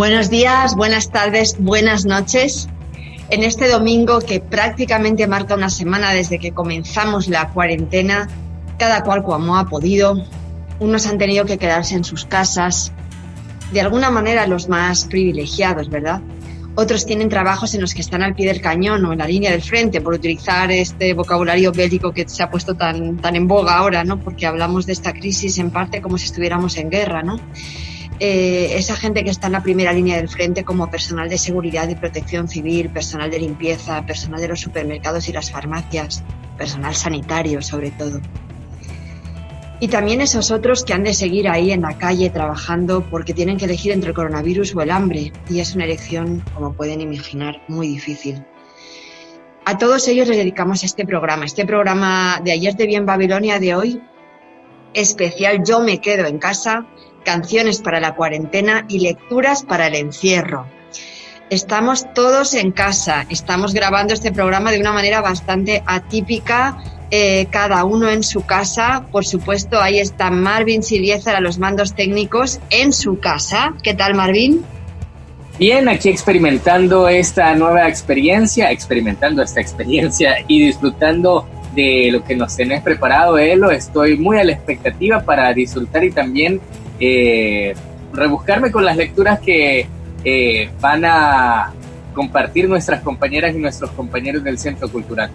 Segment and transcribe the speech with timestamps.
[0.00, 2.70] Buenos días, buenas tardes, buenas noches.
[3.28, 8.26] En este domingo que prácticamente marca una semana desde que comenzamos la cuarentena,
[8.78, 10.24] cada cual como ha podido,
[10.78, 12.92] unos han tenido que quedarse en sus casas,
[13.72, 16.22] de alguna manera los más privilegiados, ¿verdad?
[16.76, 19.50] Otros tienen trabajos en los que están al pie del cañón o en la línea
[19.50, 23.76] del frente, por utilizar este vocabulario bélico que se ha puesto tan, tan en boga
[23.76, 24.18] ahora, ¿no?
[24.18, 27.38] Porque hablamos de esta crisis en parte como si estuviéramos en guerra, ¿no?
[28.22, 31.88] Eh, esa gente que está en la primera línea del frente como personal de seguridad
[31.88, 36.22] y protección civil, personal de limpieza, personal de los supermercados y las farmacias,
[36.58, 38.20] personal sanitario sobre todo.
[39.82, 43.56] Y también esos otros que han de seguir ahí en la calle trabajando porque tienen
[43.56, 45.32] que elegir entre el coronavirus o el hambre.
[45.48, 48.44] Y es una elección, como pueden imaginar, muy difícil.
[49.64, 53.74] A todos ellos les dedicamos este programa, este programa de ayer de Bien Babilonia de
[53.74, 54.02] hoy,
[54.92, 56.86] especial Yo me quedo en casa,
[57.24, 60.66] canciones para la cuarentena y lecturas para el encierro.
[61.50, 66.78] Estamos todos en casa, estamos grabando este programa de una manera bastante atípica,
[67.10, 69.04] eh, cada uno en su casa.
[69.10, 73.74] Por supuesto, ahí está Marvin Silieza a los mandos técnicos en su casa.
[73.82, 74.64] ¿Qué tal, Marvin?
[75.58, 82.56] Bien, aquí experimentando esta nueva experiencia, experimentando esta experiencia y disfrutando de lo que nos
[82.56, 83.70] tenés preparado, Elo.
[83.70, 86.60] Estoy muy a la expectativa para disfrutar y también
[87.00, 87.74] eh,
[88.12, 89.86] rebuscarme con las lecturas que
[90.24, 91.72] eh, van a
[92.14, 95.30] compartir nuestras compañeras y nuestros compañeros del Centro Cultural.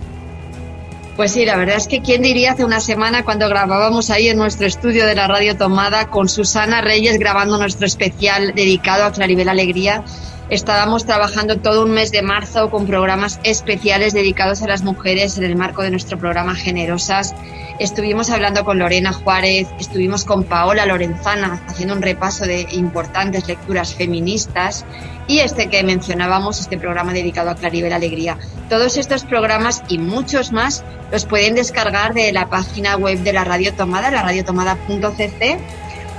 [1.16, 4.38] Pues sí, la verdad es que quién diría hace una semana cuando grabábamos ahí en
[4.38, 9.48] nuestro estudio de la Radio Tomada con Susana Reyes grabando nuestro especial dedicado a Claribel
[9.48, 10.04] Alegría,
[10.50, 15.44] Estábamos trabajando todo un mes de marzo con programas especiales dedicados a las mujeres en
[15.44, 17.34] el marco de nuestro programa Generosas.
[17.80, 23.96] Estuvimos hablando con Lorena Juárez, estuvimos con Paola Lorenzana haciendo un repaso de importantes lecturas
[23.96, 24.86] feministas
[25.28, 28.38] y este que mencionábamos, este programa dedicado a Claribel Alegría.
[28.70, 33.46] Todos estos programas y muchos más los pueden descargar de la página web de la
[33.46, 35.58] Radio Tomada, la radiotomada.cc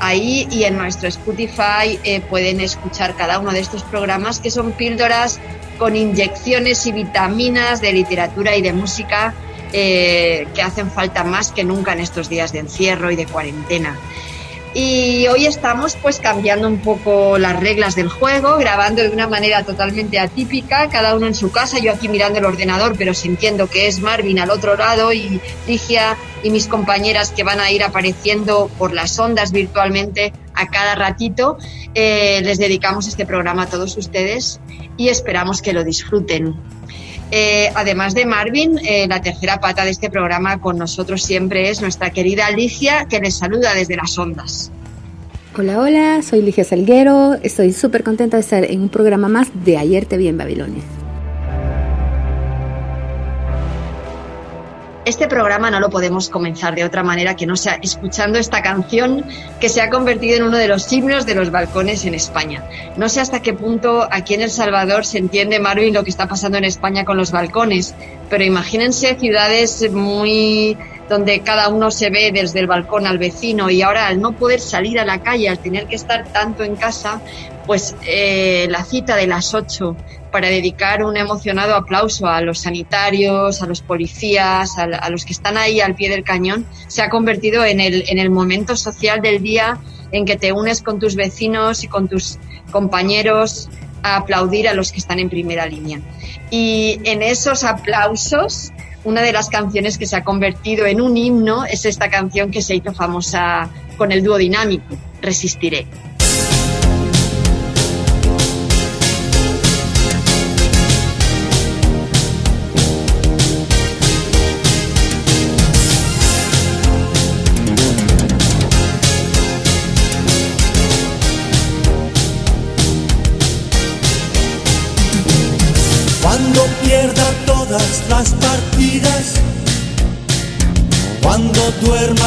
[0.01, 4.73] ahí y en nuestro Spotify eh, pueden escuchar cada uno de estos programas que son
[4.73, 5.41] píldoras
[5.79, 9.35] con inyecciones y vitaminas de literatura y de música
[9.73, 13.99] eh, que hacen falta más que nunca en estos días de encierro y de cuarentena.
[14.79, 19.63] Y hoy estamos pues cambiando un poco las reglas del juego, grabando de una manera
[19.65, 23.87] totalmente atípica, cada uno en su casa, yo aquí mirando el ordenador, pero sintiendo que
[23.87, 28.71] es Marvin al otro lado y Ligia y mis compañeras que van a ir apareciendo
[28.77, 31.57] por las ondas virtualmente a cada ratito.
[31.95, 34.61] Eh, les dedicamos este programa a todos ustedes
[34.99, 36.55] y esperamos que lo disfruten.
[37.31, 41.81] Eh, además de Marvin, eh, la tercera pata de este programa con nosotros siempre es
[41.81, 44.71] nuestra querida Alicia, que les saluda desde las ondas.
[45.59, 49.79] Hola, hola, soy Ligia Salguero, estoy súper contenta de estar en un programa más de
[49.79, 50.83] Ayer te vi en Babilonia.
[55.07, 59.25] Este programa no lo podemos comenzar de otra manera que no sea escuchando esta canción
[59.61, 62.65] que se ha convertido en uno de los himnos de los balcones en España.
[62.97, 66.27] No sé hasta qué punto aquí en El Salvador se entiende, Marvin, lo que está
[66.27, 67.95] pasando en España con los balcones,
[68.29, 70.77] pero imagínense ciudades muy
[71.09, 74.59] donde cada uno se ve desde el balcón al vecino y ahora al no poder
[74.59, 77.21] salir a la calle, al tener que estar tanto en casa,
[77.67, 79.97] pues eh, la cita de las ocho
[80.31, 85.57] para dedicar un emocionado aplauso a los sanitarios, a los policías, a, los que están
[85.57, 89.79] ahí al pie del cañón, se ha convertido en el momento social del día
[90.13, 92.39] en que te unes con tus vecinos y con tus
[92.71, 93.69] compañeros
[94.03, 96.01] a aplaudir a los que están en primera línea.
[96.51, 98.73] Y en esos aplausos,
[99.05, 102.63] una de las canciones que se ha convertido en un himno es esta canción que
[102.63, 105.87] se hizo famosa con el dúo dinámico, Resistiré.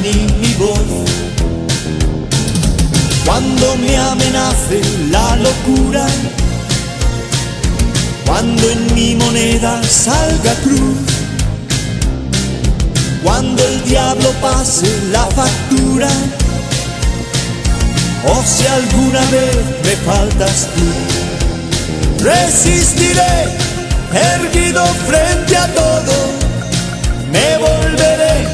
[0.00, 1.10] Ni mi voz,
[3.24, 4.80] cuando me amenace
[5.10, 6.06] la locura,
[8.26, 11.14] cuando en mi moneda salga cruz
[13.24, 16.08] cuando el diablo pase la factura,
[18.28, 23.48] o si alguna vez me faltas tú, resistiré
[24.12, 26.12] erguido frente a todo,
[27.32, 28.53] me volveré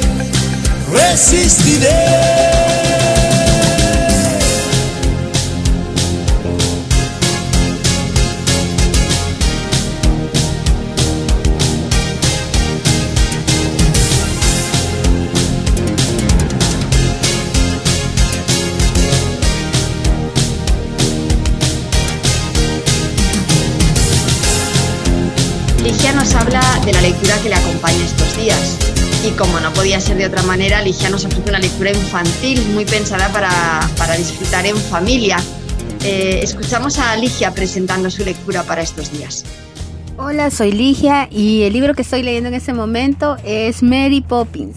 [0.91, 2.41] resistiré.
[26.13, 28.90] nos habla de la lectura que le acompaña estos días.
[29.23, 32.85] Y como no podía ser de otra manera, Ligia nos ofrece una lectura infantil muy
[32.85, 33.51] pensada para,
[33.95, 35.37] para disfrutar en familia.
[36.03, 39.45] Eh, escuchamos a Ligia presentando su lectura para estos días.
[40.17, 44.75] Hola, soy Ligia y el libro que estoy leyendo en este momento es Mary Poppins.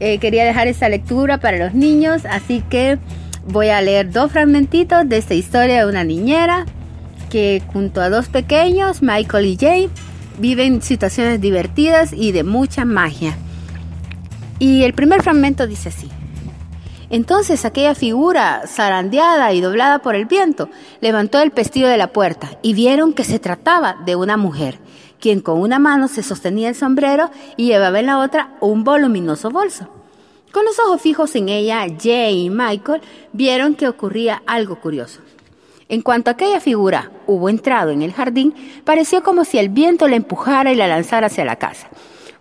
[0.00, 2.98] Eh, quería dejar esta lectura para los niños, así que
[3.46, 6.66] voy a leer dos fragmentitos de esta historia de una niñera
[7.30, 9.90] que junto a dos pequeños, Michael y Jay,
[10.40, 13.36] viven situaciones divertidas y de mucha magia.
[14.58, 16.08] Y el primer fragmento dice así.
[17.08, 20.68] Entonces aquella figura, zarandeada y doblada por el viento,
[21.00, 24.78] levantó el pestillo de la puerta y vieron que se trataba de una mujer,
[25.20, 29.50] quien con una mano se sostenía el sombrero y llevaba en la otra un voluminoso
[29.50, 29.88] bolso.
[30.52, 35.20] Con los ojos fijos en ella, Jay y Michael vieron que ocurría algo curioso.
[35.88, 40.16] En cuanto aquella figura hubo entrado en el jardín, pareció como si el viento la
[40.16, 41.88] empujara y la lanzara hacia la casa.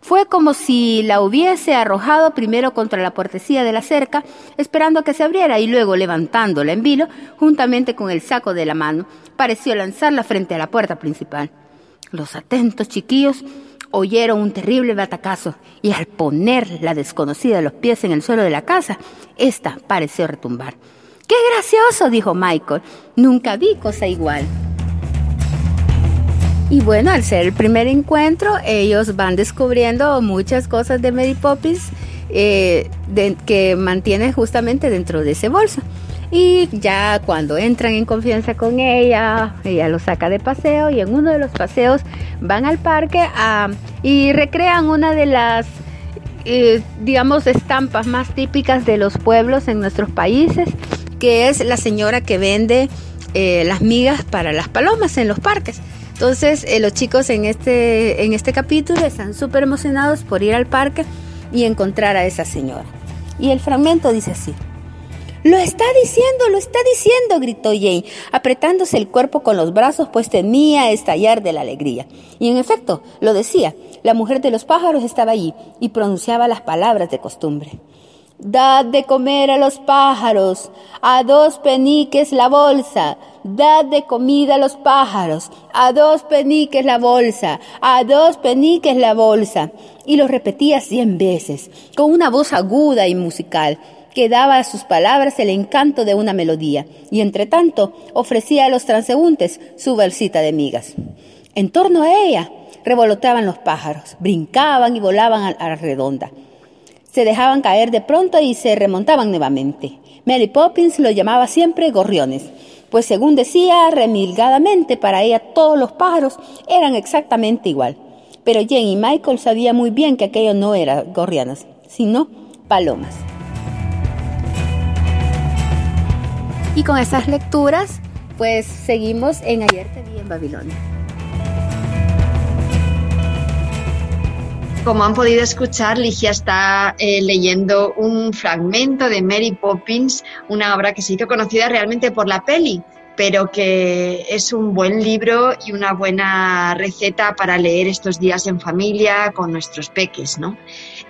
[0.05, 4.23] Fue como si la hubiese arrojado primero contra la puertecilla de la cerca,
[4.55, 7.07] esperando que se abriera y luego levantándola en vilo,
[7.37, 11.49] juntamente con el saco de la mano, pareció lanzarla frente a la puerta principal.
[12.11, 13.43] Los atentos chiquillos
[13.89, 18.51] oyeron un terrible batacazo y al poner la desconocida los pies en el suelo de
[18.51, 18.99] la casa,
[19.37, 20.75] ésta pareció retumbar.
[21.27, 22.11] ¡Qué gracioso!
[22.11, 22.83] dijo Michael.
[23.15, 24.45] Nunca vi cosa igual.
[26.69, 31.89] Y bueno, al ser el primer encuentro, ellos van descubriendo muchas cosas de Mary Poppins
[32.29, 32.89] eh,
[33.45, 35.81] que mantienen justamente dentro de ese bolso.
[36.31, 41.13] Y ya cuando entran en confianza con ella, ella los saca de paseo y en
[41.13, 42.01] uno de los paseos
[42.41, 43.23] van al parque
[44.01, 45.67] y recrean una de las
[46.45, 50.69] eh, digamos, estampas más típicas de los pueblos en nuestros países,
[51.19, 52.87] que es la señora que vende
[53.33, 55.81] eh, las migas para las palomas en los parques.
[56.15, 60.65] Entonces, eh, los chicos en este, en este capítulo están súper emocionados por ir al
[60.65, 61.03] parque
[61.51, 62.85] y encontrar a esa señora.
[63.37, 64.53] Y el fragmento dice así.
[65.43, 70.29] Lo está diciendo, lo está diciendo, gritó Jane, apretándose el cuerpo con los brazos, pues
[70.29, 72.07] temía estallar de la alegría.
[72.39, 76.61] Y en efecto, lo decía, la mujer de los pájaros estaba allí y pronunciaba las
[76.61, 77.73] palabras de costumbre.
[78.37, 80.69] Dad de comer a los pájaros,
[81.01, 86.97] a dos peniques la bolsa, dad de comida a los pájaros, a dos peniques la
[86.97, 89.71] bolsa, a dos peniques la bolsa.
[90.05, 93.79] Y lo repetía cien veces, con una voz aguda y musical
[94.13, 98.69] que daba a sus palabras el encanto de una melodía, y entre tanto ofrecía a
[98.69, 100.93] los transeúntes su versita de migas.
[101.53, 102.51] En torno a ella
[102.83, 106.31] revoloteaban los pájaros, brincaban y volaban a la redonda.
[107.15, 109.99] Se dejaban caer de pronto y se remontaban nuevamente.
[110.25, 112.43] Mary Poppins lo llamaba siempre gorriones,
[112.89, 117.95] pues según decía remilgadamente para ella todos los pájaros eran exactamente igual.
[118.43, 122.27] Pero Jane y Michael sabían muy bien que aquello no eran gorriones, sino
[122.67, 123.15] palomas.
[126.75, 128.01] Y con esas lecturas,
[128.37, 130.94] pues seguimos en Ayer te vi en Babilonia.
[134.85, 140.93] Como han podido escuchar, Ligia está eh, leyendo un fragmento de Mary Poppins, una obra
[140.93, 142.83] que se hizo conocida realmente por la peli,
[143.17, 148.61] pero que es un buen libro y una buena receta para leer estos días en
[148.61, 150.55] familia con nuestros peques, ¿no?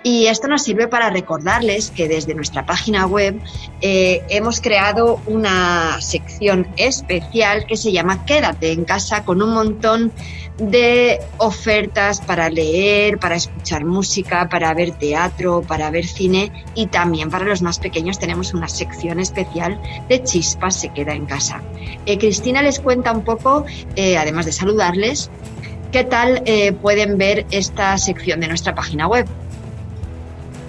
[0.02, 3.40] Y esto nos sirve para recordarles que desde nuestra página web
[3.80, 10.12] eh, hemos creado una sección especial que se llama Quédate en casa con un montón
[10.58, 17.28] de ofertas para leer, para escuchar música, para ver teatro, para ver cine y también
[17.28, 21.62] para los más pequeños tenemos una sección especial de Chispas se queda en casa.
[22.06, 25.30] Eh, Cristina les cuenta un poco, eh, además de saludarles,
[25.90, 26.42] qué tal
[26.80, 29.26] pueden ver esta sección de nuestra página web.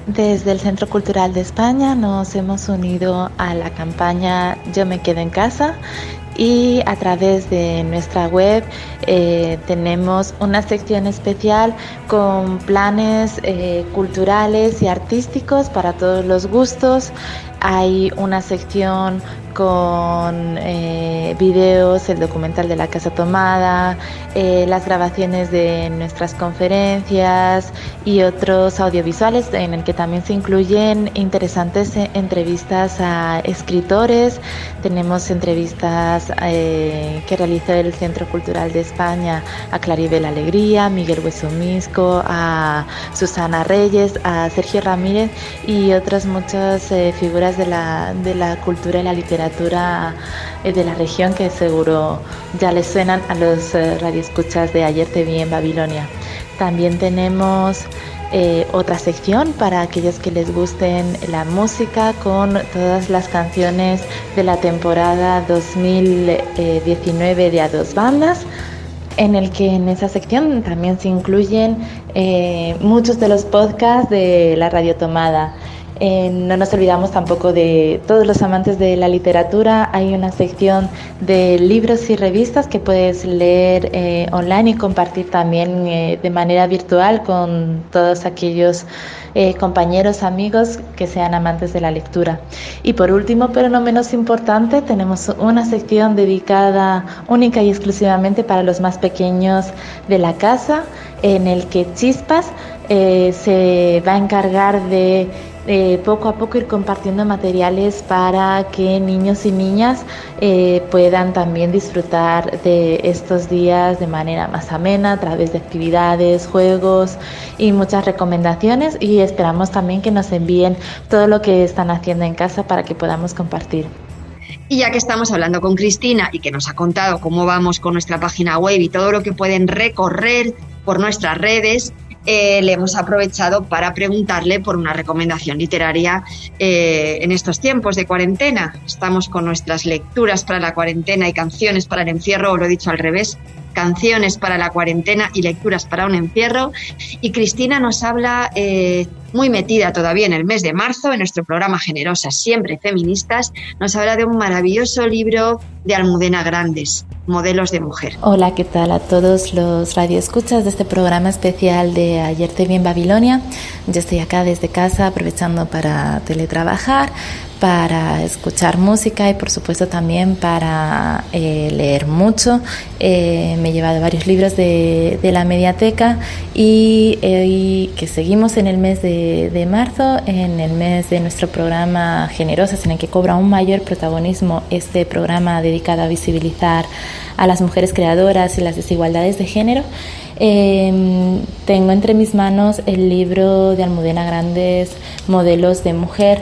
[0.07, 5.19] Desde el Centro Cultural de España nos hemos unido a la campaña Yo me quedo
[5.19, 5.75] en casa
[6.37, 8.63] y a través de nuestra web
[9.05, 11.75] eh, tenemos una sección especial
[12.07, 17.11] con planes eh, culturales y artísticos para todos los gustos.
[17.59, 19.21] Hay una sección
[19.57, 23.97] con eh, videos, el documental de la Casa Tomada,
[24.35, 27.73] eh, las grabaciones de nuestras conferencias
[28.05, 34.39] y otros audiovisuales en el que también se incluyen interesantes eh, entrevistas a escritores.
[34.83, 42.85] Tenemos entrevistas que realizó el Centro Cultural de España a Claribel Alegría, Miguel Huesomisco, a
[43.13, 45.31] Susana Reyes, a Sergio Ramírez
[45.65, 50.13] y otras muchas figuras de la, de la cultura y la literatura
[50.65, 52.19] eh, de la región que seguro
[52.59, 56.05] ya les suenan a los eh, radioescuchas de Ayer te vi en Babilonia.
[56.59, 57.85] También tenemos
[58.33, 64.01] eh, otra sección para aquellos que les gusten la música con todas las canciones
[64.35, 68.45] de la temporada 2019 de A Dos Bandas
[69.15, 71.77] en el que en esa sección también se incluyen
[72.81, 75.55] muchos de los podcasts de la Radio Tomada.
[75.99, 79.89] Eh, no nos olvidamos tampoco de todos los amantes de la literatura.
[79.93, 80.89] Hay una sección
[81.21, 86.67] de libros y revistas que puedes leer eh, online y compartir también eh, de manera
[86.67, 88.85] virtual con todos aquellos
[89.59, 92.39] compañeros, amigos que sean amantes de la lectura.
[92.81, 98.63] Y por último, pero no menos importante, tenemos una sección dedicada única y exclusivamente para
[98.63, 99.67] los más pequeños
[100.07, 100.85] de la casa,
[101.21, 102.47] en el que Chispas
[102.87, 105.29] se va a encargar de
[105.67, 110.05] eh, poco a poco ir compartiendo materiales para que niños y niñas
[110.39, 116.47] eh, puedan también disfrutar de estos días de manera más amena a través de actividades,
[116.47, 117.17] juegos
[117.57, 120.77] y muchas recomendaciones y esperamos también que nos envíen
[121.09, 123.87] todo lo que están haciendo en casa para que podamos compartir.
[124.69, 127.93] Y ya que estamos hablando con Cristina y que nos ha contado cómo vamos con
[127.93, 130.53] nuestra página web y todo lo que pueden recorrer
[130.85, 131.93] por nuestras redes,
[132.29, 136.25] eh, le hemos aprovechado para preguntarle por una recomendación literaria
[136.59, 138.75] eh, en estos tiempos de cuarentena.
[138.85, 142.67] Estamos con nuestras lecturas para la cuarentena y canciones para el encierro, o lo he
[142.67, 143.37] dicho al revés,
[143.71, 146.73] canciones para la cuarentena y lecturas para un encierro.
[147.21, 151.45] Y Cristina nos habla, eh, muy metida todavía en el mes de marzo, en nuestro
[151.45, 157.81] programa Generosas, siempre feministas, nos habla de un maravilloso libro de Almudena Grandes, Modelos de
[157.81, 158.17] Mujer.
[158.21, 162.75] Hola, ¿qué tal a todos los radioescuchas de este programa especial de Ayer te vi
[162.75, 163.41] en Babilonia?
[163.85, 167.11] Yo estoy acá desde casa aprovechando para teletrabajar,
[167.59, 172.61] para escuchar música y por supuesto también para eh, leer mucho.
[172.99, 176.19] Eh, me he llevado varios libros de, la mediateca
[176.53, 182.29] y que seguimos en el mes de, de, marzo, en el mes de nuestro programa
[182.31, 186.85] Generosas, en el que cobra un mayor protagonismo este programa dedicado a visibilizar
[187.35, 189.83] a las mujeres creadoras y las desigualdades de género.
[190.39, 194.91] Em, tengo entre mis manos el libro de Almudena Grandes,
[195.27, 196.41] Modelos de Mujer.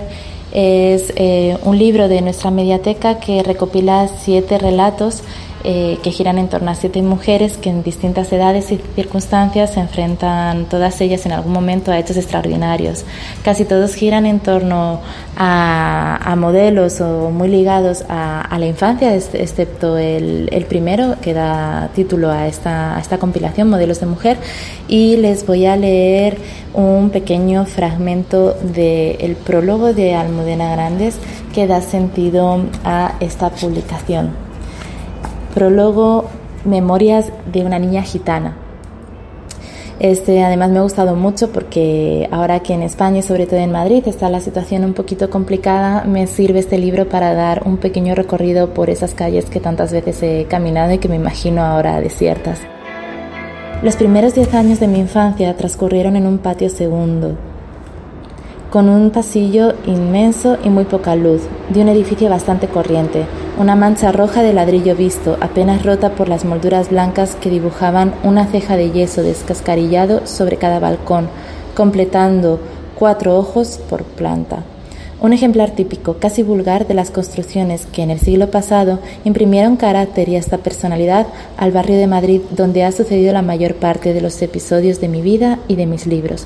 [0.58, 5.22] Es eh, un libro de nuestra mediateca que recopila siete relatos
[5.68, 9.80] eh, que giran en torno a siete mujeres que en distintas edades y circunstancias se
[9.80, 13.04] enfrentan todas ellas en algún momento a hechos extraordinarios.
[13.44, 15.02] Casi todos giran en torno
[15.36, 22.48] a, modelos o muy ligados a, la infancia, excepto el, primero que da título a
[22.48, 24.38] esta, a esta compilación, Modelos de Mujer,
[24.88, 26.38] y les voy a leer
[26.76, 31.18] un pequeño fragmento del prólogo de Almudena Grandes
[31.56, 34.45] que da sentido a esta publicación.
[35.56, 36.26] Prólogo
[36.66, 38.58] Memorias de una niña gitana.
[40.00, 43.72] Este además me ha gustado mucho porque ahora que en España y sobre todo en
[43.72, 48.16] Madrid está la situación un poquito complicada, me sirve este libro para dar un pequeño
[48.16, 52.60] recorrido por esas calles que tantas veces he caminado y que me imagino ahora desiertas.
[53.82, 57.38] Los primeros diez años de mi infancia transcurrieron en un patio segundo,
[58.76, 63.24] con un pasillo inmenso y muy poca luz, de un edificio bastante corriente,
[63.58, 68.48] una mancha roja de ladrillo visto, apenas rota por las molduras blancas que dibujaban una
[68.48, 71.30] ceja de yeso descascarillado sobre cada balcón,
[71.74, 72.60] completando
[73.00, 74.64] cuatro ojos por planta.
[75.22, 80.28] Un ejemplar típico, casi vulgar, de las construcciones que en el siglo pasado imprimieron carácter
[80.28, 84.42] y hasta personalidad al barrio de Madrid donde ha sucedido la mayor parte de los
[84.42, 86.46] episodios de mi vida y de mis libros.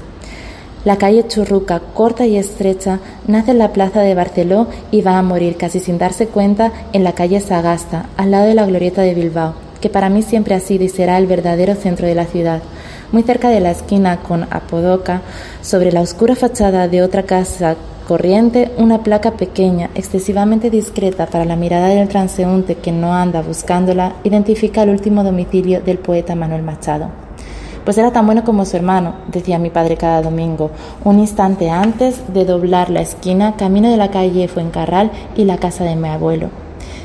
[0.86, 5.21] La calle Churruca, corta y estrecha, nace en la plaza de Barceló y va a
[5.21, 9.13] morir casi sin darse cuenta en la calle Sagasta, al lado de la glorieta de
[9.13, 12.62] Bilbao, que para mí siempre ha sido y será el verdadero centro de la ciudad.
[13.12, 15.21] Muy cerca de la esquina con Apodoca,
[15.62, 17.75] sobre la oscura fachada de otra casa
[18.08, 24.13] corriente, una placa pequeña, excesivamente discreta para la mirada del transeúnte que no anda buscándola,
[24.23, 27.28] identifica el último domicilio del poeta Manuel Machado.
[27.89, 30.69] Pues era tan bueno como su hermano, decía mi padre cada domingo,
[31.04, 35.86] un instante antes de doblar la esquina, camino de la calle Fuencarral y la casa
[35.86, 36.49] de mi abuelo.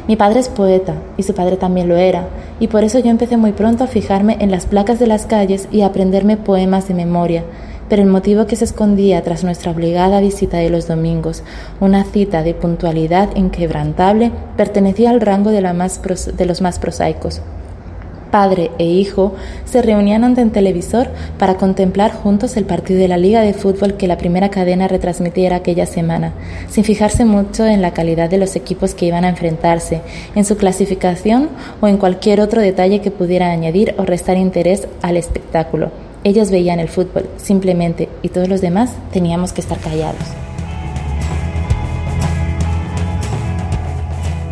[0.06, 2.28] Mi padre es poeta y su padre también lo era,
[2.60, 5.68] y por eso yo empecé muy pronto a fijarme en las placas de las calles
[5.72, 7.44] y a aprenderme poemas de memoria,
[7.88, 11.44] pero el motivo que se escondía tras nuestra obligada visita de los domingos,
[11.80, 17.40] una cita de puntualidad inquebrantable, pertenecía al rango de, de los más prosaicos
[18.34, 19.32] padre e hijo
[19.64, 21.06] se reunían ante el televisor
[21.38, 25.54] para contemplar juntos el partido de la liga de fútbol que la primera cadena retransmitiera
[25.54, 26.32] aquella semana,
[26.68, 30.00] sin fijarse mucho en la calidad de los equipos que iban a enfrentarse,
[30.34, 31.48] en su clasificación
[31.80, 35.92] o en cualquier otro detalle que pudiera añadir o restar interés al espectáculo.
[36.24, 40.43] Ellos veían el fútbol, simplemente, y todos los demás teníamos que estar callados.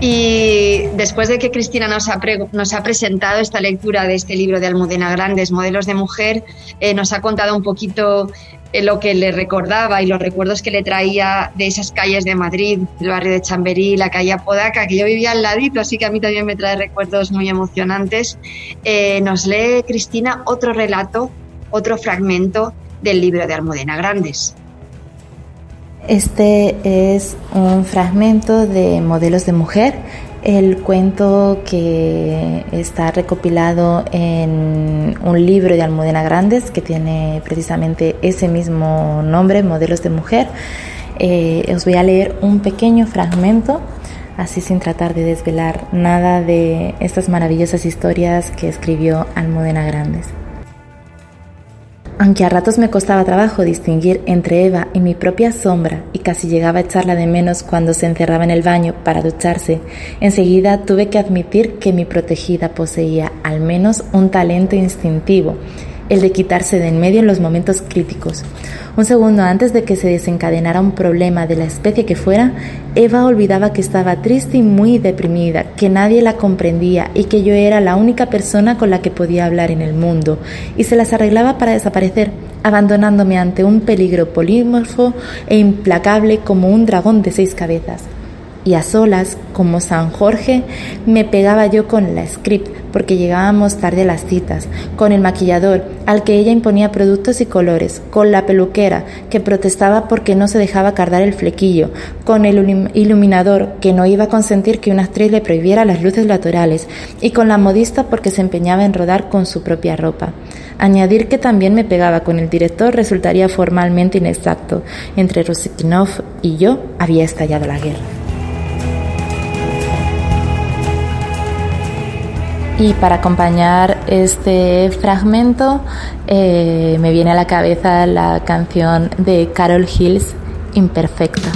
[0.04, 2.18] Y después de que Cristina nos ha,
[2.50, 6.42] nos presentado esta lectura de este libro de Almudena Grandes, Modelos de Mujer,
[6.80, 8.28] eh, nos ha contado un poquito
[8.72, 12.34] eh, lo que le recordaba y los recuerdos que le traía de esas calles de
[12.34, 16.04] Madrid, el barrio de Chamberí, la calle Apodaca, que yo vivía al ladito, así que
[16.04, 18.38] a mí también me trae recuerdos muy emocionantes.
[18.82, 21.30] Eh, nos lee Cristina otro relato,
[21.70, 24.56] otro fragmento del libro de Almudena Grandes.
[26.08, 29.94] Este es un fragmento de Modelos de Mujer,
[30.42, 38.48] el cuento que está recopilado en un libro de Almudena Grandes que tiene precisamente ese
[38.48, 40.48] mismo nombre, Modelos de Mujer.
[41.20, 43.80] Eh, os voy a leer un pequeño fragmento,
[44.36, 50.26] así sin tratar de desvelar nada de estas maravillosas historias que escribió Almudena Grandes.
[52.18, 56.48] Aunque a ratos me costaba trabajo distinguir entre Eva y mi propia sombra y casi
[56.48, 59.80] llegaba a echarla de menos cuando se encerraba en el baño para ducharse,
[60.20, 65.56] enseguida tuve que admitir que mi protegida poseía al menos un talento instintivo
[66.12, 68.42] el de quitarse de en medio en los momentos críticos.
[68.98, 72.52] Un segundo antes de que se desencadenara un problema de la especie que fuera,
[72.94, 77.54] Eva olvidaba que estaba triste y muy deprimida, que nadie la comprendía y que yo
[77.54, 80.38] era la única persona con la que podía hablar en el mundo,
[80.76, 82.30] y se las arreglaba para desaparecer,
[82.62, 85.14] abandonándome ante un peligro polímorfo
[85.46, 88.02] e implacable como un dragón de seis cabezas.
[88.64, 90.62] Y a solas, como San Jorge,
[91.06, 95.84] me pegaba yo con la script porque llegábamos tarde a las citas, con el maquillador
[96.06, 100.58] al que ella imponía productos y colores, con la peluquera que protestaba porque no se
[100.58, 101.90] dejaba cardar el flequillo,
[102.24, 106.26] con el iluminador que no iba a consentir que una actriz le prohibiera las luces
[106.26, 106.86] laterales
[107.20, 110.32] y con la modista porque se empeñaba en rodar con su propia ropa.
[110.78, 114.82] Añadir que también me pegaba con el director resultaría formalmente inexacto.
[115.16, 116.08] Entre Rosikinov
[116.42, 118.21] y yo había estallado la guerra.
[122.82, 125.82] Y para acompañar este fragmento
[126.26, 130.34] eh, me viene a la cabeza la canción de Carol Hills,
[130.74, 131.52] Imperfecta.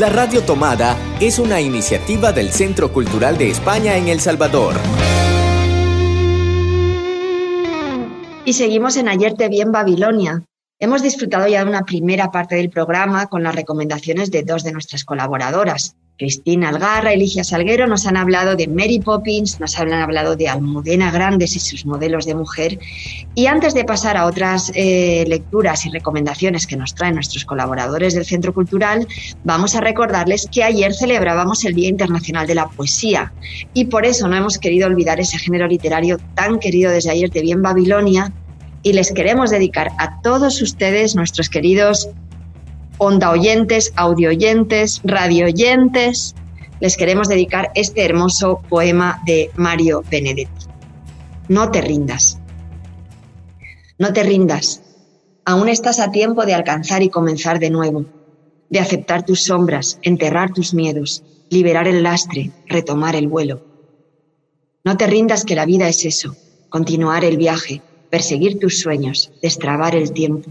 [0.00, 4.74] La Radio Tomada es una iniciativa del Centro Cultural de España en El Salvador.
[8.46, 10.42] Y seguimos en Ayer te vi en Babilonia.
[10.78, 14.72] Hemos disfrutado ya de una primera parte del programa con las recomendaciones de dos de
[14.72, 19.90] nuestras colaboradoras, Cristina Algarra y Ligia Salguero nos han hablado de Mary Poppins, nos han
[19.90, 22.78] hablado de Almudena Grandes y sus modelos de mujer.
[23.34, 28.12] Y antes de pasar a otras eh, lecturas y recomendaciones que nos traen nuestros colaboradores
[28.12, 29.08] del Centro Cultural,
[29.44, 33.32] vamos a recordarles que ayer celebrábamos el Día Internacional de la Poesía
[33.72, 37.40] y por eso no hemos querido olvidar ese género literario tan querido desde ayer de
[37.40, 38.30] bien Babilonia
[38.82, 42.10] y les queremos dedicar a todos ustedes, nuestros queridos
[43.02, 46.34] onda oyentes, audio oyentes, radio oyentes,
[46.80, 50.66] les queremos dedicar este hermoso poema de Mario Benedetti.
[51.48, 52.38] No te rindas.
[53.98, 54.82] No te rindas.
[55.46, 58.04] Aún estás a tiempo de alcanzar y comenzar de nuevo,
[58.68, 63.62] de aceptar tus sombras, enterrar tus miedos, liberar el lastre, retomar el vuelo.
[64.84, 66.36] No te rindas que la vida es eso,
[66.68, 70.50] continuar el viaje, perseguir tus sueños, destrabar el tiempo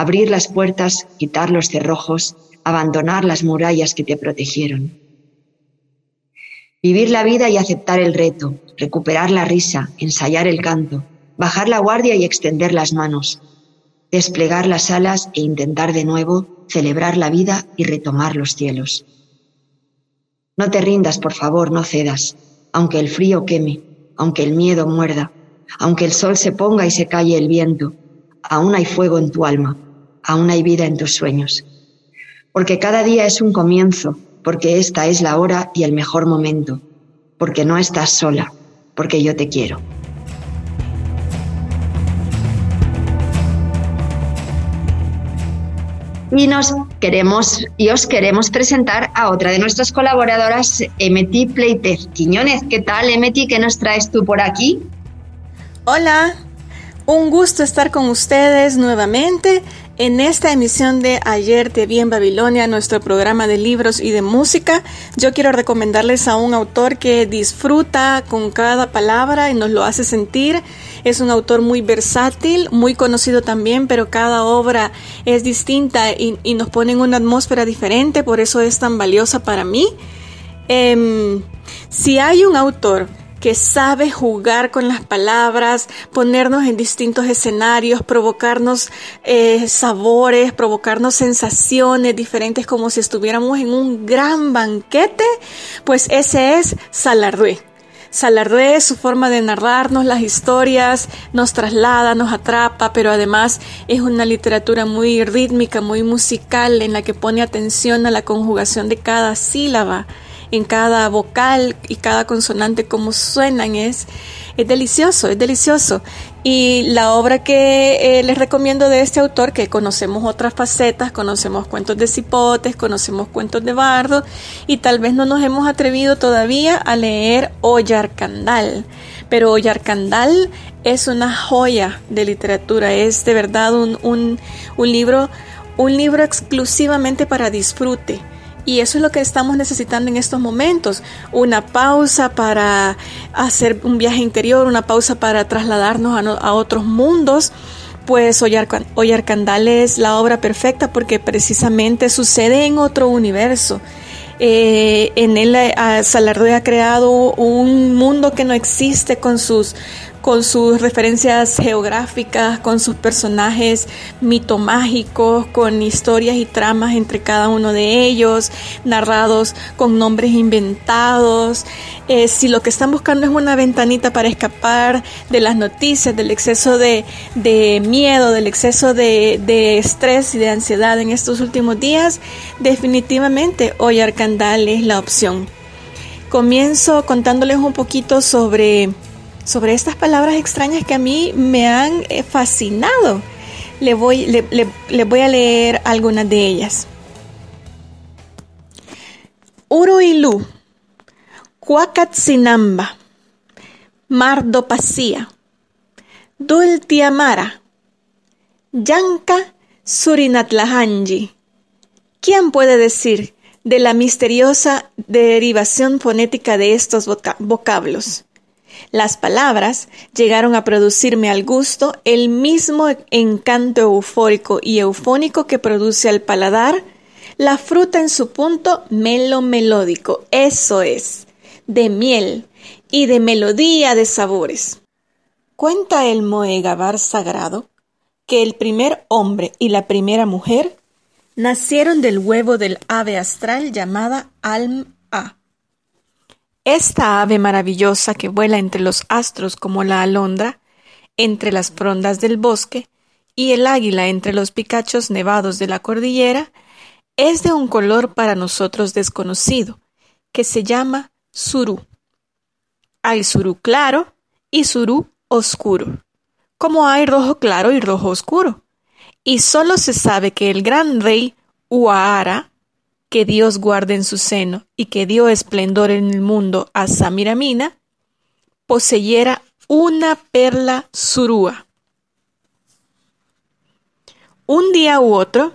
[0.00, 2.34] abrir las puertas, quitar los cerrojos,
[2.64, 4.98] abandonar las murallas que te protegieron.
[6.82, 11.04] Vivir la vida y aceptar el reto, recuperar la risa, ensayar el canto,
[11.36, 13.42] bajar la guardia y extender las manos,
[14.10, 19.04] desplegar las alas e intentar de nuevo celebrar la vida y retomar los cielos.
[20.56, 22.38] No te rindas, por favor, no cedas,
[22.72, 23.80] aunque el frío queme,
[24.16, 25.30] aunque el miedo muerda,
[25.78, 27.92] aunque el sol se ponga y se calle el viento,
[28.42, 29.76] aún hay fuego en tu alma,
[30.22, 31.64] aún hay vida en tus sueños.
[32.52, 36.80] Porque cada día es un comienzo, porque esta es la hora y el mejor momento,
[37.38, 38.52] porque no estás sola,
[38.94, 39.80] porque yo te quiero.
[46.32, 52.62] Y nos queremos y os queremos presentar a otra de nuestras colaboradoras, Emeti Pleitez Quiñones.
[52.70, 53.48] ¿Qué tal, Emeti?
[53.48, 54.80] ¿Qué nos traes tú por aquí?
[55.86, 56.36] Hola,
[57.04, 59.64] un gusto estar con ustedes nuevamente
[60.00, 64.22] en esta emisión de Ayer te vi en Babilonia, nuestro programa de libros y de
[64.22, 64.82] música,
[65.14, 70.04] yo quiero recomendarles a un autor que disfruta con cada palabra y nos lo hace
[70.04, 70.62] sentir.
[71.04, 74.90] Es un autor muy versátil, muy conocido también, pero cada obra
[75.26, 79.64] es distinta y, nos pone en una atmósfera diferente, por eso es tan valiosa para
[79.64, 79.86] mí.
[80.68, 81.42] Em,
[81.90, 83.06] si hay un autor
[83.40, 88.90] que sabe jugar con las palabras, ponernos en distintos escenarios, provocarnos
[89.24, 95.24] eh, sabores, provocarnos sensaciones diferentes como si estuviéramos en un gran banquete,
[95.84, 97.58] pues ese es Salarrué.
[98.10, 104.24] Salarrué, su forma de narrarnos las historias, nos traslada, nos atrapa, pero además es una
[104.24, 109.36] literatura muy rítmica, muy musical, en la que pone atención a la conjugación de cada
[109.36, 110.08] sílaba
[110.50, 114.06] en cada vocal y cada consonante como suenan es,
[114.56, 116.02] es delicioso, es delicioso.
[116.42, 121.68] Y la obra que eh, les recomiendo de este autor, que conocemos otras facetas, conocemos
[121.68, 124.24] cuentos de cipotes, conocemos cuentos de bardo,
[124.66, 128.86] y tal vez no nos hemos atrevido todavía a leer Ollarcandal.
[129.28, 130.50] Pero Ollarcandal
[130.82, 133.98] es una joya de literatura, es de verdad un,
[134.76, 135.28] un libro,
[135.76, 138.20] un libro exclusivamente para disfrute
[138.64, 141.02] y eso es lo que estamos necesitando en estos momentos.
[141.32, 142.96] Una pausa para
[143.32, 147.52] hacer un viaje interior, una pausa para trasladarnos a, otros mundos.
[148.06, 153.80] Pues Oyarcandal es la obra perfecta porque precisamente sucede en otro universo.
[154.42, 159.76] Eh, en él eh, Salardo ha creado un mundo que no existe con sus
[160.20, 163.88] con sus referencias geográficas, con sus personajes
[164.20, 168.50] mitomágicos, con historias y tramas entre cada uno de ellos,
[168.84, 171.64] narrados con nombres inventados.
[172.08, 176.30] Eh, si lo que están buscando es una ventanita para escapar de las noticias, del
[176.30, 177.04] exceso de,
[177.86, 182.20] miedo, del exceso de, de, estrés y de ansiedad en estos últimos días,
[182.58, 185.48] definitivamente hoy Arcandal es la opción.
[186.28, 188.90] Comienzo contándoles un poquito sobre
[189.44, 193.22] sobre estas palabras extrañas que a mí me han eh, fascinado.
[193.80, 196.86] Le voy, le, voy a leer algunas de ellas.
[199.68, 200.46] Uruilú,
[201.60, 202.96] Cuacatzinamba,
[204.08, 205.28] Mardopacía,
[206.38, 207.62] Dultiamara,
[208.72, 211.34] Yanka Surinatlahanji.
[212.20, 218.24] ¿Quién puede decir de la misteriosa derivación fonética de estos vocablos?
[218.90, 226.08] Las palabras llegaron a producirme al gusto el mismo encanto eufórico y eufónico que produce
[226.08, 226.82] al paladar
[227.36, 230.24] la fruta en su punto melo melódico.
[230.30, 231.26] Eso es,
[231.66, 232.46] de miel
[232.90, 234.80] y de melodía de sabores.
[235.56, 237.70] Cuenta el Moegabar sagrado
[238.26, 240.76] que el primer hombre y la primera mujer
[241.36, 244.99] nacieron del huevo del ave astral llamada Alm-A.
[246.64, 250.60] Esta ave maravillosa que vuela entre los astros como la alondra,
[251.16, 252.88] entre las frondas del bosque,
[253.34, 256.52] y el águila entre los picachos nevados de la cordillera,
[257.16, 259.80] es de un color para nosotros desconocido,
[260.32, 261.86] que se llama surú.
[263.02, 264.14] Hay surú claro
[264.50, 266.04] y surú oscuro,
[266.58, 268.64] como hay rojo claro y rojo oscuro.
[269.24, 271.34] Y solo se sabe que el gran rey
[271.70, 272.49] Uaara
[273.10, 277.76] que Dios guarde en su seno y que dio esplendor en el mundo a Samiramina,
[278.66, 281.66] poseyera una perla surúa.
[284.46, 285.54] Un día u otro,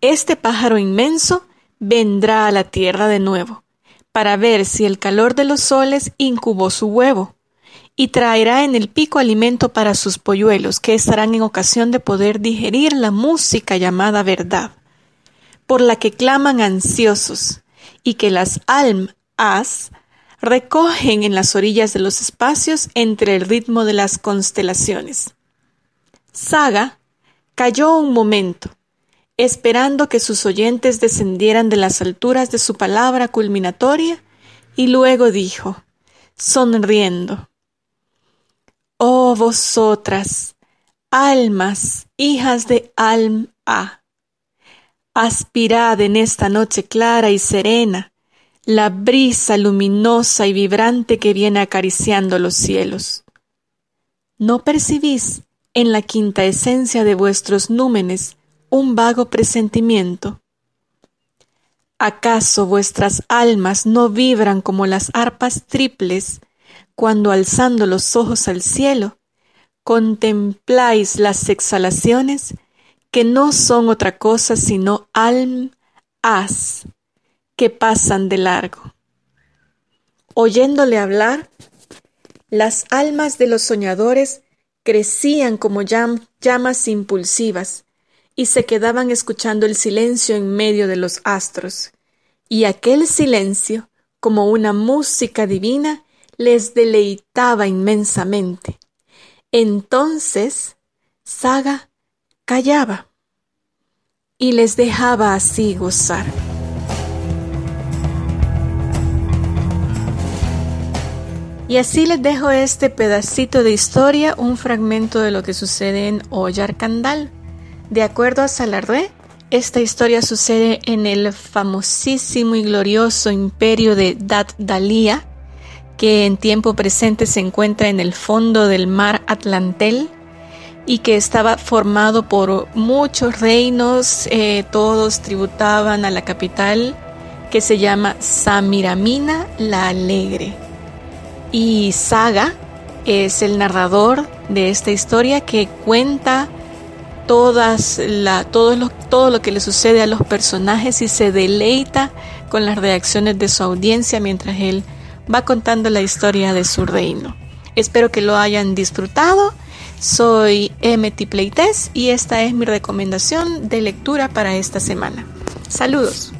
[0.00, 1.44] este pájaro inmenso
[1.78, 3.64] vendrá a la tierra de nuevo,
[4.10, 7.34] para ver si el calor de los soles incubó su huevo,
[7.96, 12.40] y traerá en el pico alimento para sus polluelos, que estarán en ocasión de poder
[12.40, 14.72] digerir la música llamada verdad
[15.66, 17.62] por la que claman ansiosos,
[18.02, 19.90] y que las almas
[20.40, 25.34] recogen en las orillas de los espacios entre el ritmo de las constelaciones.
[26.32, 26.98] Saga
[27.54, 28.70] cayó un momento,
[29.36, 34.22] esperando que sus oyentes descendieran de las alturas de su palabra culminatoria,
[34.76, 35.82] y luego dijo,
[36.36, 37.48] sonriendo,
[38.96, 40.56] Oh vosotras,
[41.10, 44.03] almas, hijas de Alma,
[45.16, 48.12] Aspirad en esta noche clara y serena
[48.64, 53.22] la brisa luminosa y vibrante que viene acariciando los cielos.
[54.38, 58.36] ¿No percibís en la quinta esencia de vuestros númenes
[58.70, 60.40] un vago presentimiento?
[62.00, 66.40] ¿Acaso vuestras almas no vibran como las arpas triples
[66.96, 69.16] cuando alzando los ojos al cielo
[69.84, 72.54] contempláis las exhalaciones
[73.14, 76.82] que no son otra cosa sino almas
[77.56, 78.96] que pasan de largo.
[80.34, 81.48] Oyéndole hablar,
[82.48, 84.42] las almas de los soñadores
[84.82, 87.84] crecían como llamas impulsivas
[88.34, 91.92] y se quedaban escuchando el silencio en medio de los astros,
[92.48, 96.04] y aquel silencio, como una música divina,
[96.36, 98.80] les deleitaba inmensamente.
[99.52, 100.74] Entonces,
[101.22, 101.93] Saga
[102.44, 103.08] callaba
[104.38, 106.26] y les dejaba así gozar.
[111.66, 116.22] Y así les dejo este pedacito de historia, un fragmento de lo que sucede en
[116.28, 117.30] Oyarkandal.
[117.88, 119.10] De acuerdo a Salardé,
[119.50, 125.24] esta historia sucede en el famosísimo y glorioso imperio de Dat Dalia,
[125.96, 130.10] que en tiempo presente se encuentra en el fondo del mar Atlantel,
[130.86, 136.94] y que estaba formado por muchos reinos, eh, todos tributaban a la capital
[137.50, 140.54] que se llama Samiramina la Alegre.
[141.52, 142.52] Y Saga
[143.04, 146.48] es el narrador de esta historia que cuenta
[147.26, 152.10] todas la, todo, lo, todo lo que le sucede a los personajes y se deleita
[152.50, 154.84] con las reacciones de su audiencia mientras él
[155.32, 157.34] va contando la historia de su reino.
[157.76, 159.54] Espero que lo hayan disfrutado
[160.04, 165.24] soy MT Playtest y esta es mi recomendación de lectura para esta semana.
[165.68, 166.30] Saludos.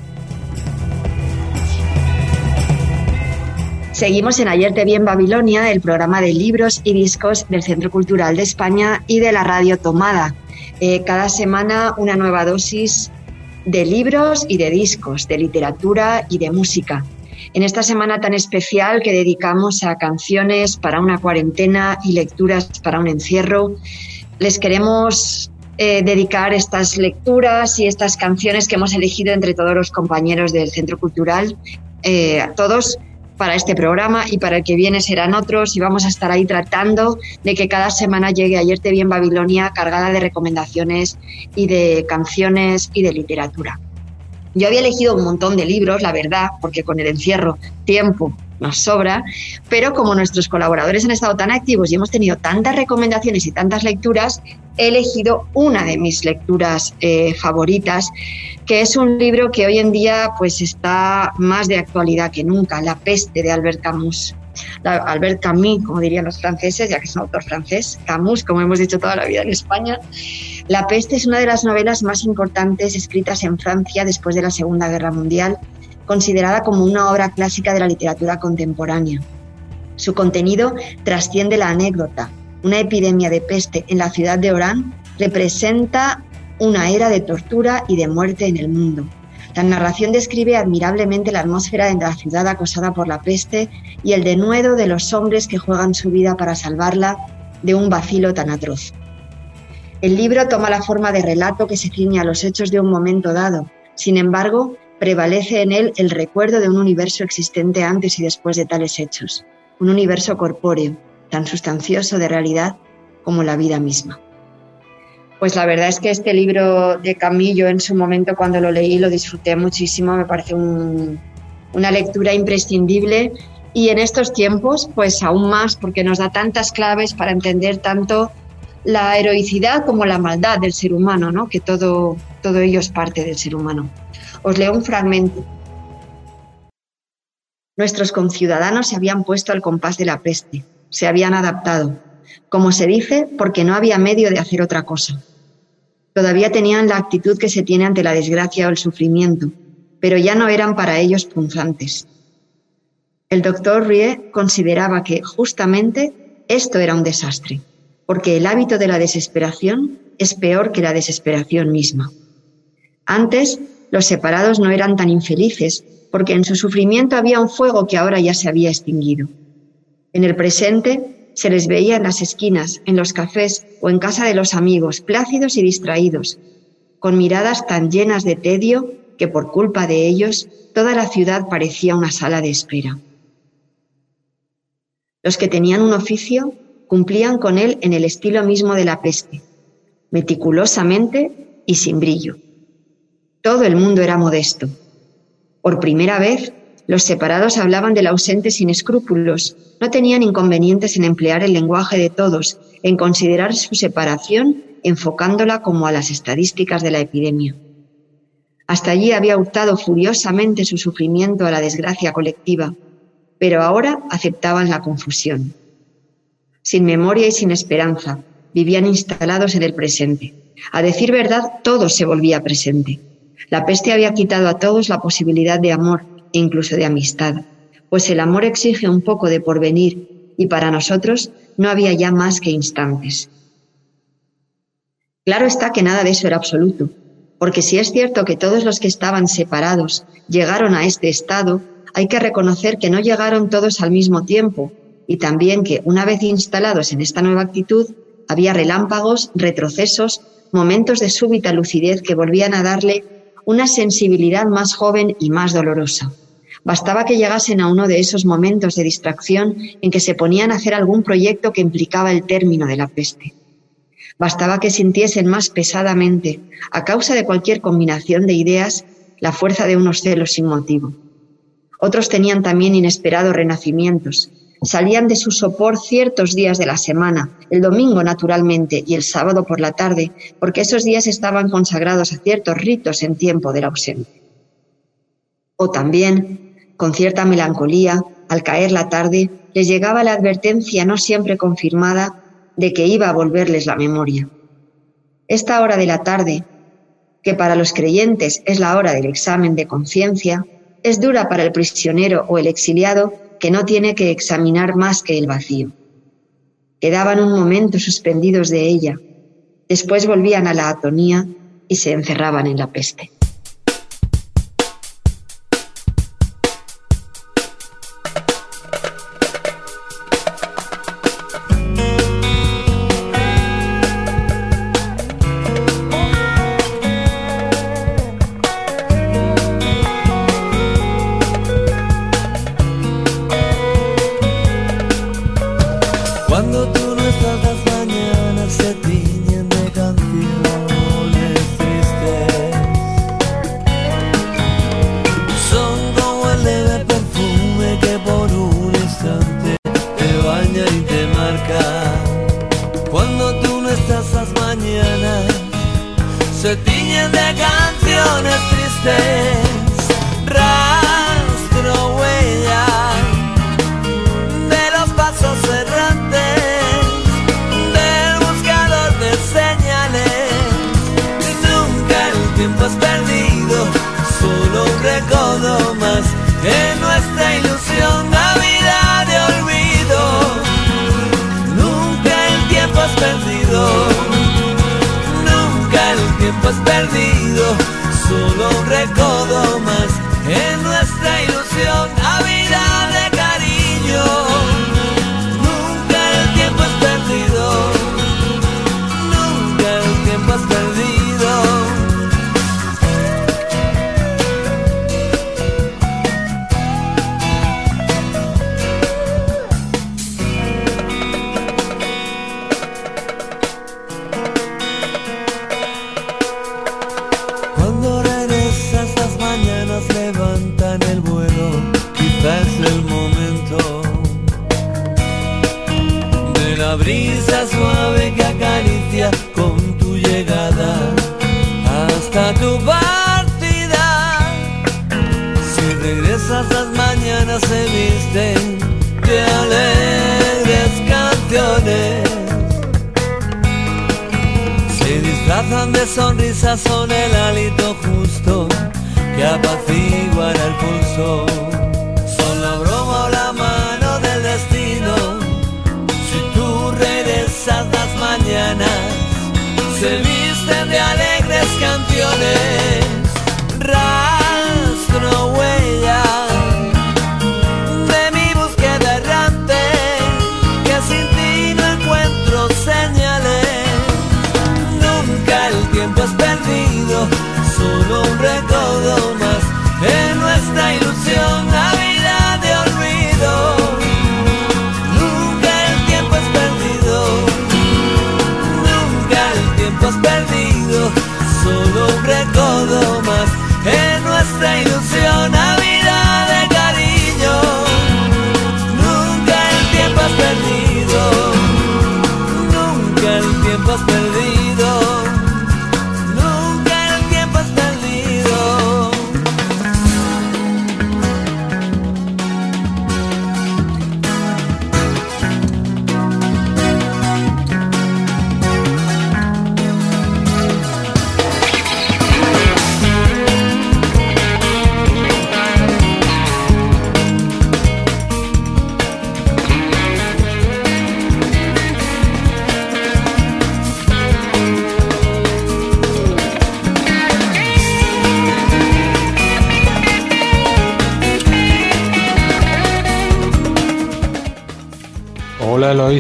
[3.92, 7.90] Seguimos en Ayer te vi en Babilonia, el programa de libros y discos del Centro
[7.90, 10.34] Cultural de España y de la Radio Tomada.
[10.80, 13.10] Eh, cada semana una nueva dosis
[13.64, 17.02] de libros y de discos, de literatura y de música
[17.54, 22.98] en esta semana tan especial que dedicamos a canciones para una cuarentena y lecturas para
[22.98, 23.76] un encierro.
[24.40, 29.90] Les queremos eh, dedicar estas lecturas y estas canciones que hemos elegido entre todos los
[29.92, 31.56] compañeros del Centro Cultural,
[32.02, 32.98] eh, a todos
[33.36, 36.44] para este programa y para el que viene serán otros y vamos a estar ahí
[36.44, 41.18] tratando de que cada semana llegue Ayer te vi en Babilonia cargada de recomendaciones
[41.56, 43.80] y de canciones y de literatura.
[44.54, 48.78] Yo había elegido un montón de libros, la verdad, porque con el encierro tiempo nos
[48.78, 49.24] sobra,
[49.68, 53.82] pero como nuestros colaboradores han estado tan activos y hemos tenido tantas recomendaciones y tantas
[53.82, 54.40] lecturas,
[54.76, 58.10] he elegido una de mis lecturas eh, favoritas,
[58.66, 62.80] que es un libro que hoy en día pues está más de actualidad que nunca,
[62.80, 64.34] La peste de Albert Camus.
[64.84, 68.78] Albert Camus, como dirían los franceses, ya que es un autor francés, Camus, como hemos
[68.78, 69.98] dicho toda la vida en España.
[70.68, 74.50] La peste es una de las novelas más importantes escritas en Francia después de la
[74.50, 75.58] Segunda Guerra Mundial,
[76.06, 79.20] considerada como una obra clásica de la literatura contemporánea.
[79.96, 80.74] Su contenido
[81.04, 82.30] trasciende la anécdota.
[82.62, 86.22] Una epidemia de peste en la ciudad de Orán representa
[86.58, 89.06] una era de tortura y de muerte en el mundo.
[89.54, 93.70] La narración describe admirablemente la atmósfera de la ciudad acosada por la peste
[94.02, 97.16] y el denuedo de los hombres que juegan su vida para salvarla
[97.62, 98.92] de un vacilo tan atroz.
[100.00, 102.90] El libro toma la forma de relato que se ciña a los hechos de un
[102.90, 103.70] momento dado.
[103.94, 108.66] Sin embargo, prevalece en él el recuerdo de un universo existente antes y después de
[108.66, 109.46] tales hechos,
[109.78, 110.96] un universo corpóreo,
[111.30, 112.76] tan sustancioso de realidad
[113.22, 114.20] como la vida misma.
[115.44, 118.98] Pues la verdad es que este libro de Camillo en su momento cuando lo leí
[118.98, 123.30] lo disfruté muchísimo, me parece una lectura imprescindible
[123.74, 128.32] y en estos tiempos pues aún más porque nos da tantas claves para entender tanto
[128.84, 131.46] la heroicidad como la maldad del ser humano, ¿no?
[131.46, 133.90] que todo, todo ello es parte del ser humano.
[134.44, 135.44] Os leo un fragmento.
[137.76, 141.98] Nuestros conciudadanos se habían puesto al compás de la peste, se habían adaptado,
[142.48, 145.22] como se dice, porque no había medio de hacer otra cosa.
[146.14, 149.50] Todavía tenían la actitud que se tiene ante la desgracia o el sufrimiento,
[150.00, 152.06] pero ya no eran para ellos punzantes.
[153.28, 156.12] El doctor Rie consideraba que justamente
[156.46, 157.60] esto era un desastre,
[158.06, 162.12] porque el hábito de la desesperación es peor que la desesperación misma.
[163.06, 163.58] Antes,
[163.90, 168.20] los separados no eran tan infelices, porque en su sufrimiento había un fuego que ahora
[168.20, 169.28] ya se había extinguido.
[170.12, 174.24] En el presente, se les veía en las esquinas, en los cafés o en casa
[174.24, 176.38] de los amigos, plácidos y distraídos,
[176.98, 181.96] con miradas tan llenas de tedio que por culpa de ellos toda la ciudad parecía
[181.96, 182.98] una sala de espera.
[185.22, 186.54] Los que tenían un oficio
[186.86, 189.42] cumplían con él en el estilo mismo de la peste,
[190.10, 192.36] meticulosamente y sin brillo.
[193.40, 194.68] Todo el mundo era modesto.
[195.60, 196.52] Por primera vez
[196.86, 202.10] los separados hablaban del ausente sin escrúpulos, no tenían inconvenientes en emplear el lenguaje de
[202.10, 207.56] todos, en considerar su separación enfocándola como a las estadísticas de la epidemia.
[208.66, 212.74] Hasta allí había hurtado furiosamente su sufrimiento a la desgracia colectiva,
[213.38, 215.54] pero ahora aceptaban la confusión.
[216.62, 218.20] Sin memoria y sin esperanza,
[218.54, 220.34] vivían instalados en el presente.
[220.72, 223.00] A decir verdad, todo se volvía presente.
[223.50, 227.34] La peste había quitado a todos la posibilidad de amor, incluso de amistad,
[227.88, 232.40] pues el amor exige un poco de porvenir y para nosotros no había ya más
[232.40, 233.30] que instantes.
[235.24, 236.90] Claro está que nada de eso era absoluto,
[237.38, 241.62] porque si es cierto que todos los que estaban separados llegaron a este estado,
[241.94, 244.72] hay que reconocer que no llegaron todos al mismo tiempo
[245.06, 247.86] y también que, una vez instalados en esta nueva actitud,
[248.26, 250.20] había relámpagos, retrocesos,
[250.50, 253.04] momentos de súbita lucidez que volvían a darle
[253.44, 256.14] una sensibilidad más joven y más dolorosa.
[256.64, 260.56] Bastaba que llegasen a uno de esos momentos de distracción en que se ponían a
[260.56, 263.34] hacer algún proyecto que implicaba el término de la peste.
[264.18, 266.40] Bastaba que sintiesen más pesadamente,
[266.70, 268.86] a causa de cualquier combinación de ideas,
[269.20, 270.94] la fuerza de unos celos sin motivo.
[271.80, 274.30] Otros tenían también inesperados renacimientos.
[274.62, 279.44] Salían de su sopor ciertos días de la semana, el domingo naturalmente y el sábado
[279.44, 284.22] por la tarde, porque esos días estaban consagrados a ciertos ritos en tiempo del ausente.
[285.56, 286.43] O también
[286.76, 292.22] con cierta melancolía, al caer la tarde, les llegaba la advertencia no siempre confirmada
[292.56, 294.28] de que iba a volverles la memoria.
[295.28, 296.44] Esta hora de la tarde,
[297.22, 300.44] que para los creyentes es la hora del examen de conciencia,
[300.82, 305.16] es dura para el prisionero o el exiliado que no tiene que examinar más que
[305.18, 305.72] el vacío.
[306.80, 309.00] Quedaban un momento suspendidos de ella,
[309.68, 311.26] después volvían a la atonía
[311.66, 313.10] y se encerraban en la peste.
[390.84, 392.03] Nuestra ilusión.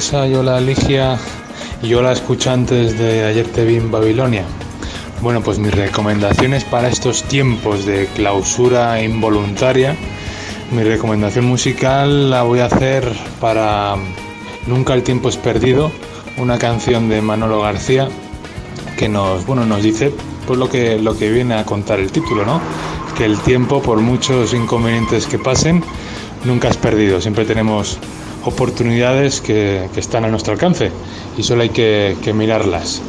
[0.04, 1.18] Eloisa y hola Ligia
[1.82, 4.44] y hola escuchantes de Ayer te vi en Babilonia.
[5.22, 9.96] Bueno, pues mis recomendaciones para estos tiempos de clausura involuntaria,
[10.72, 13.96] mi recomendación musical la voy a hacer para
[14.66, 15.90] Nunca el tiempo es perdido,
[16.36, 18.08] una canción de Manolo García
[18.98, 20.12] que nos, bueno, nos dice
[20.46, 22.60] pues lo que, lo que viene a contar el título, ¿no?
[23.16, 25.82] Que el tiempo, por muchos inconvenientes que pasen,
[26.44, 27.22] nunca es perdido.
[27.22, 27.98] Siempre tenemos
[28.44, 30.90] oportunidades que, están a nuestro alcance
[31.36, 33.02] y solo hay que, mirarlas.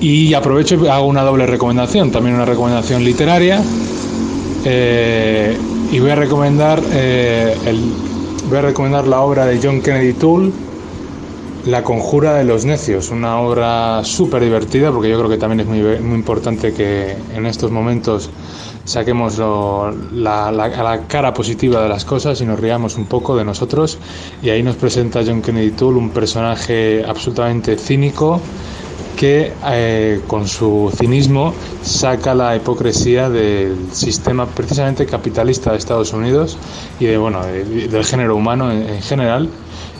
[0.00, 3.62] Y aprovecho y hago una doble recomendación, también una recomendación literaria.
[4.64, 5.56] Eh,
[5.90, 7.80] y voy a recomendar eh, el,
[8.48, 10.52] voy a recomendar la obra de John Kennedy Toole,
[11.66, 15.66] La conjura de los necios, una obra súper divertida porque yo creo que también es
[15.66, 18.30] muy, muy importante que en estos momentos
[18.84, 23.98] saquemos la, la, cara positiva de las cosas y nos riamos un poco de nosotros.
[24.42, 28.40] Y ahí nos presenta John Kennedy Toole, un personaje absolutamente cínico
[29.16, 36.56] que eh, con su cinismo saca la hipocresía del sistema precisamente capitalista de Estados Unidos
[36.98, 39.48] y de, bueno, del género humano en, en general.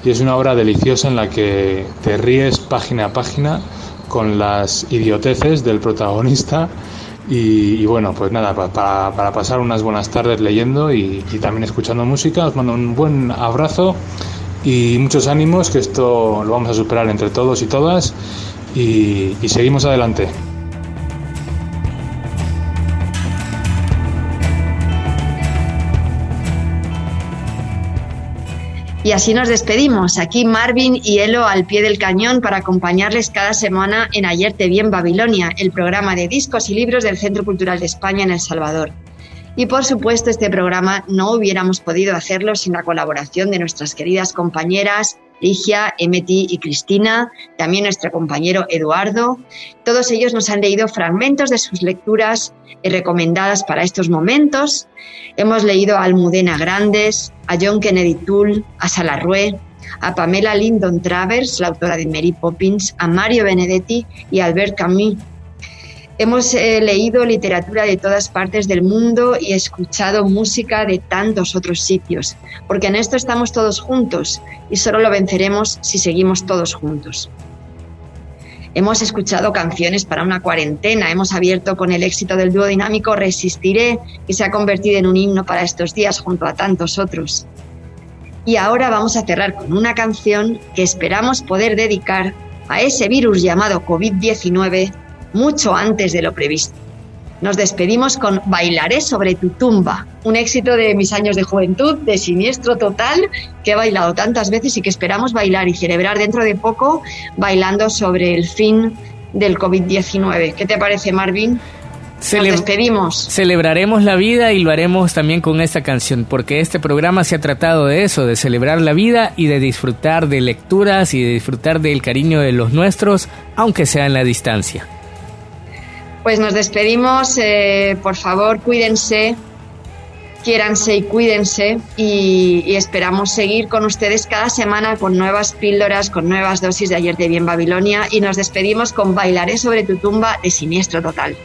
[0.05, 3.61] Y es una obra deliciosa en la que te ríes página a página
[4.09, 6.69] con las idioteces del protagonista
[7.29, 12.57] y, bueno, pues nada, para, pasar unas buenas tardes leyendo y, también escuchando música, os
[12.57, 13.95] mando un buen abrazo
[14.65, 18.15] y muchos ánimos, que esto lo vamos a superar entre todos y todas
[18.75, 20.29] y seguimos adelante.
[29.13, 30.19] Y así nos despedimos.
[30.19, 34.69] Aquí Marvin y Elo al pie del cañón para acompañarles cada semana en Ayer te
[34.69, 38.31] vi en Babilonia, el programa de discos y libros del Centro Cultural de España en
[38.31, 38.91] El Salvador.
[39.55, 44.33] Y por supuesto, este programa no hubiéramos podido hacerlo sin la colaboración de nuestras queridas
[44.33, 49.39] compañeras Ligia, Emeti y Cristina, también nuestro compañero Eduardo.
[49.85, 54.89] Todos ellos nos han leído fragmentos de sus lecturas recomendadas para estos momentos.
[55.37, 59.59] Hemos leído a Almudena Grandes, a John Kennedy Toole, a Salarrué,
[60.01, 64.77] a Pamela Lyndon Travers, la autora de Mary Poppins, a Mario Benedetti y a Albert
[64.77, 65.17] Camus,
[66.23, 71.81] Hemos eh, leído literatura de todas partes del mundo y escuchado música de tantos otros
[71.81, 72.37] sitios,
[72.69, 77.29] porque en esto estamos todos juntos y solo lo venceremos si seguimos todos juntos.
[78.73, 83.99] Hemos escuchado canciones para una cuarentena, hemos abierto con el éxito del dúo dinámico Resistiré,
[84.25, 87.49] que se ha convertido en un himno para estos días junto a tantos otros.
[88.45, 92.33] Y ahora vamos a cerrar con una canción que esperamos poder dedicar
[92.69, 95.02] a ese virus llamado COVID-19
[95.33, 96.75] mucho antes de lo previsto.
[97.43, 102.17] Nos despedimos con Bailaré sobre tu tumba, un éxito de mis años de juventud, de
[102.17, 103.29] siniestro total,
[103.65, 107.03] que he bailado tantas veces y que esperamos bailar y celebrar dentro de poco
[107.37, 108.97] bailando sobre el fin
[109.33, 110.55] del COVID-19.
[110.55, 111.59] ¿Qué te parece, Marvin?
[112.33, 113.27] Nos despedimos.
[113.29, 117.41] Celebraremos la vida y lo haremos también con esta canción, porque este programa se ha
[117.41, 121.81] tratado de eso, de celebrar la vida y de disfrutar de lecturas y de disfrutar
[121.81, 124.87] del cariño de los nuestros, aunque sea en la distancia.
[126.23, 129.35] Pues nos despedimos, eh, por favor, cuídense,
[130.45, 136.29] quiéranse y cuídense y, y, esperamos seguir con ustedes cada semana con nuevas píldoras, con
[136.29, 140.39] nuevas dosis de ayer de bien Babilonia y nos despedimos con Bailaré sobre tu tumba
[140.43, 141.37] de Siniestro Total.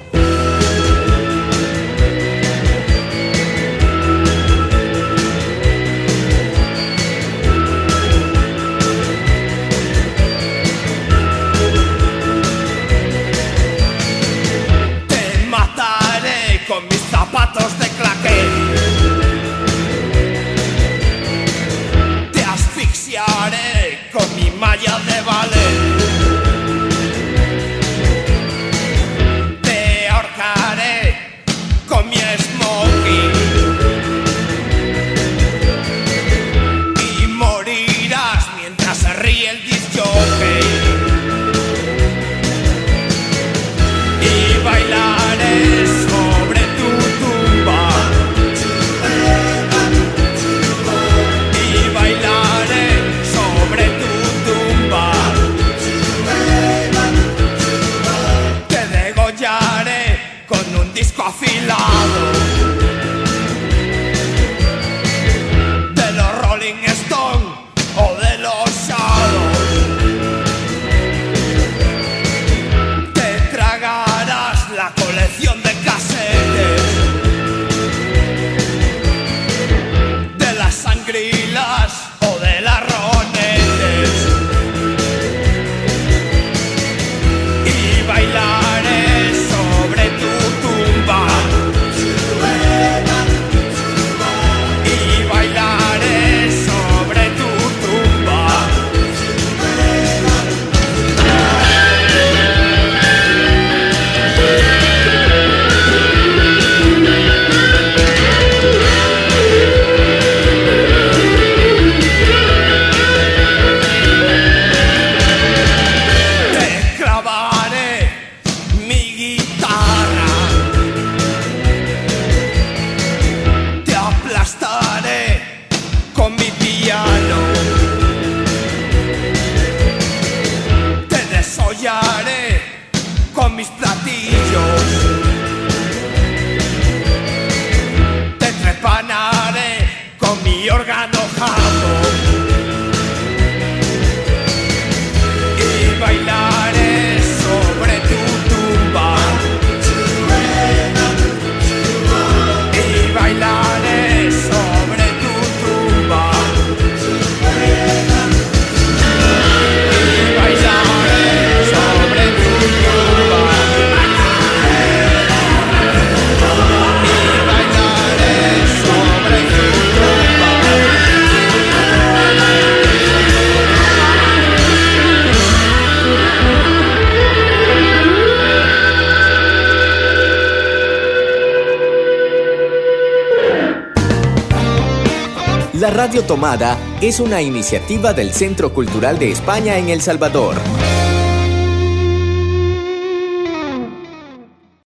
[187.01, 190.55] Es una iniciativa del Centro Cultural de España en El Salvador.